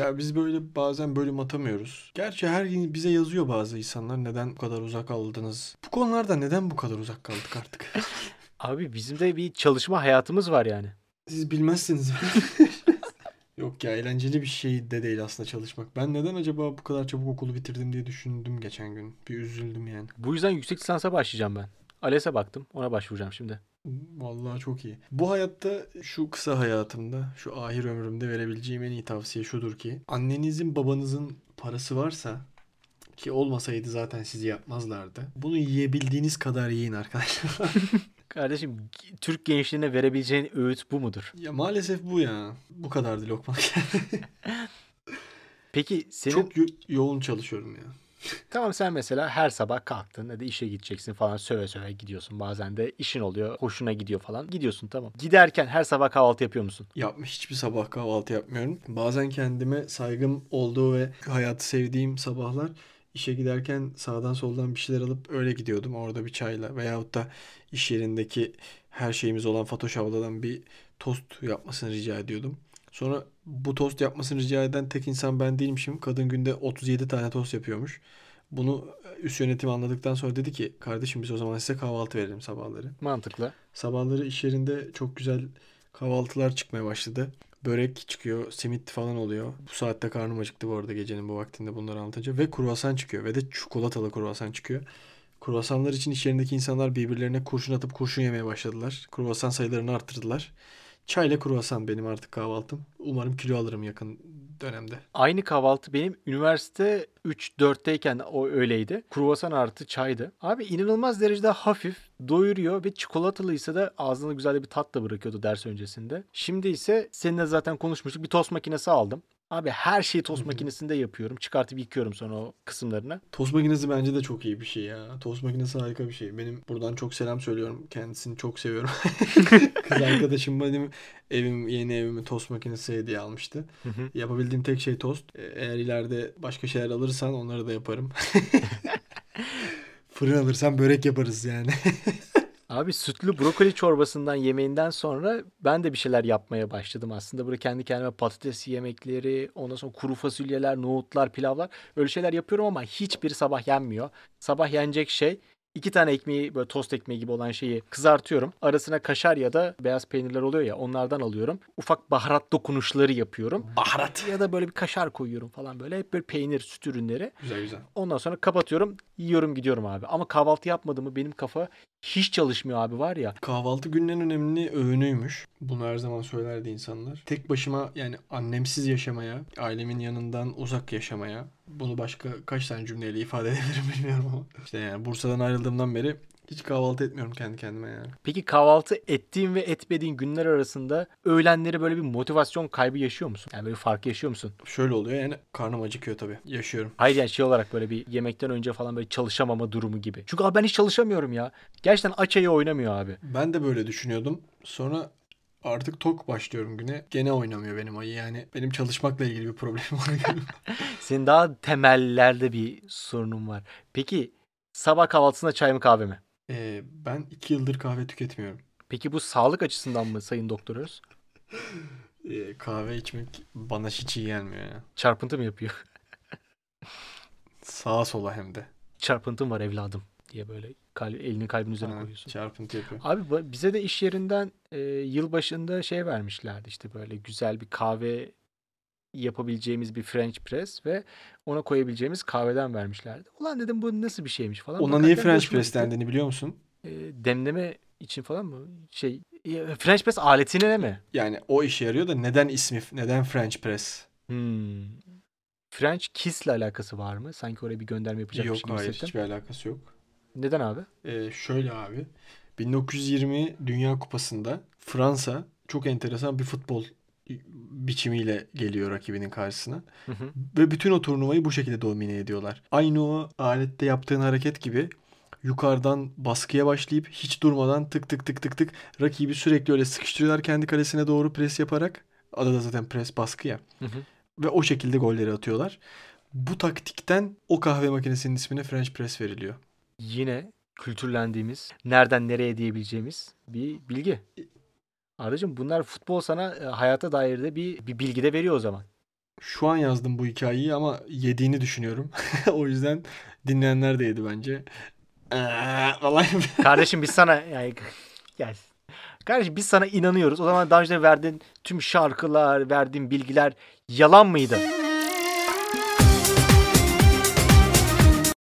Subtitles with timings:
[0.00, 2.12] Ya biz böyle bazen bölüm atamıyoruz.
[2.14, 5.76] Gerçi her gün bize yazıyor bazı insanlar neden bu kadar uzak kaldınız.
[5.86, 7.92] Bu konularda neden bu kadar uzak kaldık artık?
[8.60, 10.88] Abi bizim de bir çalışma hayatımız var yani.
[11.28, 12.12] Siz bilmezsiniz.
[13.56, 15.96] Yok ya eğlenceli bir şey de değil aslında çalışmak.
[15.96, 19.16] Ben neden acaba bu kadar çabuk okulu bitirdim diye düşündüm geçen gün.
[19.28, 20.08] Bir üzüldüm yani.
[20.18, 21.68] Bu yüzden yüksek lisansa başlayacağım ben.
[22.02, 22.66] ALES'e baktım.
[22.74, 23.60] Ona başvuracağım şimdi.
[24.18, 24.98] Vallahi çok iyi.
[25.12, 30.76] Bu hayatta şu kısa hayatımda, şu ahir ömrümde verebileceğim en iyi tavsiye şudur ki annenizin
[30.76, 32.40] babanızın parası varsa
[33.16, 35.20] ki olmasaydı zaten sizi yapmazlardı.
[35.36, 37.72] Bunu yiyebildiğiniz kadar yiyin arkadaşlar.
[38.28, 38.90] Kardeşim
[39.20, 41.32] Türk gençliğine verebileceğin öğüt bu mudur?
[41.38, 42.56] ya maalesef bu ya.
[42.70, 43.74] Bu kadardı lokmalık.
[45.72, 47.82] Peki senin Çok yo- yoğun çalışıyorum ya.
[48.50, 52.40] Tamam sen mesela her sabah kalktın hadi işe gideceksin falan söve söve gidiyorsun.
[52.40, 54.50] Bazen de işin oluyor hoşuna gidiyor falan.
[54.50, 55.12] Gidiyorsun tamam.
[55.18, 56.86] Giderken her sabah kahvaltı yapıyor musun?
[56.96, 58.80] Yapmış hiçbir sabah kahvaltı yapmıyorum.
[58.88, 62.70] Bazen kendime saygım olduğu ve hayatı sevdiğim sabahlar
[63.14, 65.94] işe giderken sağdan soldan bir şeyler alıp öyle gidiyordum.
[65.94, 67.28] Orada bir çayla veyahut da
[67.72, 68.52] iş yerindeki
[68.90, 70.62] her şeyimiz olan Fatoş abladan bir
[70.98, 72.56] tost yapmasını rica ediyordum.
[72.92, 76.00] Sonra bu tost yapmasını rica eden tek insan ben değilmişim.
[76.00, 78.00] Kadın günde 37 tane tost yapıyormuş.
[78.50, 78.86] Bunu
[79.22, 82.90] üst yönetim anladıktan sonra dedi ki kardeşim biz o zaman size kahvaltı verelim sabahları.
[83.00, 83.52] Mantıklı.
[83.74, 85.48] Sabahları iş yerinde çok güzel
[85.92, 87.32] kahvaltılar çıkmaya başladı.
[87.64, 89.52] Börek çıkıyor, simit falan oluyor.
[89.70, 92.38] Bu saatte karnım acıktı bu arada gecenin bu vaktinde bunları anlatınca.
[92.38, 94.82] Ve kruvasan çıkıyor ve de çikolatalı kruvasan çıkıyor.
[95.40, 99.06] Kruvasanlar için iş yerindeki insanlar birbirlerine kurşun atıp kurşun yemeye başladılar.
[99.10, 100.52] Kruvasan sayılarını arttırdılar.
[101.10, 102.82] Çayla kruvasan benim artık kahvaltım.
[102.98, 104.18] Umarım kilo alırım yakın
[104.60, 104.94] dönemde.
[105.14, 109.02] Aynı kahvaltı benim üniversite 3-4'teyken o öyleydi.
[109.10, 110.32] Kruvasan artı çaydı.
[110.40, 111.96] Abi inanılmaz derecede hafif,
[112.28, 116.24] doyuruyor ve çikolatalıysa da ağzına güzel bir tat da bırakıyordu ders öncesinde.
[116.32, 118.22] Şimdi ise seninle zaten konuşmuştuk.
[118.22, 119.22] Bir tost makinesi aldım.
[119.50, 121.36] Abi her şeyi tost makinesinde yapıyorum.
[121.36, 123.20] Çıkartıp yıkıyorum sonra o kısımlarını.
[123.32, 125.18] Tost makinesi bence de çok iyi bir şey ya.
[125.20, 126.38] Tost makinesi harika bir şey.
[126.38, 127.86] Benim buradan çok selam söylüyorum.
[127.90, 128.90] Kendisini çok seviyorum.
[129.88, 130.90] Kız arkadaşım benim
[131.30, 133.64] evim yeni evimi tost makinesi hediye almıştı.
[133.82, 134.10] Hı hı.
[134.14, 135.24] Yapabildiğim tek şey tost.
[135.36, 138.10] E, Eğer ileride başka şeyler alırsan onları da yaparım.
[140.10, 141.70] Fırın alırsan börek yaparız yani.
[142.70, 147.46] Abi sütlü brokoli çorbasından yemeğinden sonra ben de bir şeyler yapmaya başladım aslında.
[147.46, 152.82] Böyle kendi kendime patates yemekleri, ondan sonra kuru fasulyeler, nohutlar, pilavlar öyle şeyler yapıyorum ama
[152.82, 154.10] hiçbir sabah yenmiyor.
[154.40, 155.40] Sabah yenecek şey
[155.74, 158.52] iki tane ekmeği böyle tost ekmeği gibi olan şeyi kızartıyorum.
[158.62, 161.60] Arasına kaşar ya da beyaz peynirler oluyor ya onlardan alıyorum.
[161.76, 163.66] Ufak baharat dokunuşları yapıyorum.
[163.76, 164.28] Baharat.
[164.28, 165.98] Ya da böyle bir kaşar koyuyorum falan böyle.
[165.98, 167.32] Hep böyle peynir, süt ürünleri.
[167.42, 167.80] Güzel güzel.
[167.94, 170.06] Ondan sonra kapatıyorum, yiyorum gidiyorum abi.
[170.06, 171.68] Ama kahvaltı yapmadığımı benim kafa
[172.02, 173.34] hiç çalışmıyor abi var ya.
[173.40, 175.48] Kahvaltı günün önemli öğünüymüş.
[175.60, 177.22] Bunu her zaman söylerdi insanlar.
[177.26, 181.48] Tek başıma yani annemsiz yaşamaya, ailemin yanından uzak yaşamaya.
[181.66, 184.64] Bunu başka kaç tane cümleyle ifade edebilirim bilmiyorum ama.
[184.64, 186.16] İşte yani Bursa'dan ayrıldığımdan beri
[186.50, 188.06] hiç kahvaltı etmiyorum kendi kendime yani.
[188.24, 193.50] Peki kahvaltı ettiğin ve etmediğin günler arasında öğlenleri böyle bir motivasyon kaybı yaşıyor musun?
[193.54, 194.52] Yani böyle fark yaşıyor musun?
[194.64, 196.38] Şöyle oluyor yani karnım acıkıyor tabii.
[196.44, 196.92] Yaşıyorum.
[196.96, 200.24] Hayır yani şey olarak böyle bir yemekten önce falan böyle çalışamama durumu gibi.
[200.26, 201.52] Çünkü abi ben hiç çalışamıyorum ya.
[201.82, 203.16] Gerçekten aç ayı oynamıyor abi.
[203.22, 204.40] Ben de böyle düşünüyordum.
[204.64, 205.10] Sonra
[205.64, 207.04] artık tok başlıyorum güne.
[207.10, 208.46] Gene oynamıyor benim ayı yani.
[208.54, 210.34] Benim çalışmakla ilgili bir problemim var.
[211.00, 213.62] Senin daha temellerde bir sorunun var.
[213.92, 214.32] Peki
[214.72, 216.20] sabah kahvaltısında çay mı kahve mi?
[216.50, 218.60] Ee, ben iki yıldır kahve tüketmiyorum.
[218.88, 221.02] Peki bu sağlık açısından mı Sayın Doktor Öz?
[222.30, 224.84] Ee, kahve içmek bana hiç iyi gelmiyor ya.
[224.96, 225.84] Çarpıntı mı yapıyor?
[227.62, 228.66] Sağa sola hem de.
[228.98, 230.02] Çarpıntım var evladım
[230.32, 232.30] diye böyle kal- elini kalbin üzerine Aynen, koyuyorsun.
[232.30, 233.00] Çarpıntı yapıyor.
[233.04, 238.32] Abi bize de iş yerinden e, yılbaşında şey vermişlerdi işte böyle güzel bir kahve
[239.14, 241.04] yapabileceğimiz bir French press ve
[241.46, 243.28] ona koyabileceğimiz kahveden vermişlerdi.
[243.40, 244.82] Ulan dedim bu nasıl bir şeymiş falan.
[244.82, 246.56] Ona niye French press dendiğini biliyor musun?
[246.84, 248.68] E, demleme için falan mı?
[248.90, 249.22] Şey
[249.78, 251.00] French press aletine mi?
[251.12, 254.04] Yani o işe yarıyor da neden ismi, neden French press?
[254.26, 254.84] Hmm.
[255.70, 257.32] French kiss'le alakası var mı?
[257.32, 259.06] Sanki oraya bir gönderme yapacakmış Yok gibi hayır hissettim.
[259.06, 259.78] hiçbir alakası yok.
[260.36, 260.80] Neden abi?
[261.04, 262.06] Ee, şöyle abi
[262.58, 266.84] 1920 Dünya Kupası'nda Fransa çok enteresan bir futbol
[267.70, 269.82] biçimiyle geliyor rakibinin karşısına.
[270.06, 270.32] Hı hı.
[270.58, 272.62] Ve bütün o turnuvayı bu şekilde domine ediyorlar.
[272.70, 274.88] Aynı o alette yaptığın hareket gibi
[275.42, 280.66] yukarıdan baskıya başlayıp hiç durmadan tık tık tık tık tık rakibi sürekli öyle sıkıştırıyorlar kendi
[280.66, 282.04] kalesine doğru pres yaparak.
[282.32, 283.60] Adı da zaten pres baskı ya.
[283.78, 283.98] Hı hı.
[284.38, 285.78] Ve o şekilde golleri atıyorlar.
[286.34, 289.54] Bu taktikten o kahve makinesinin ismine French press veriliyor.
[289.98, 294.20] Yine kültürlendiğimiz, nereden nereye diyebileceğimiz bir bilgi.
[295.20, 298.82] Aracım bunlar futbol sana e, hayata dair de bir, bir bilgi de veriyor o zaman.
[299.40, 302.10] şu an yazdım bu hikayeyi ama yediğini düşünüyorum.
[302.52, 303.04] o yüzden
[303.46, 304.64] dinleyenler de yedi bence.
[305.32, 306.24] Eee, falan.
[306.62, 307.74] Kardeşim biz sana yani
[308.38, 308.54] yani
[309.24, 310.40] kardeşim biz sana inanıyoruz.
[310.40, 313.52] O zaman daha önce verdiğin tüm şarkılar, verdiğin bilgiler
[313.88, 314.58] yalan mıydı?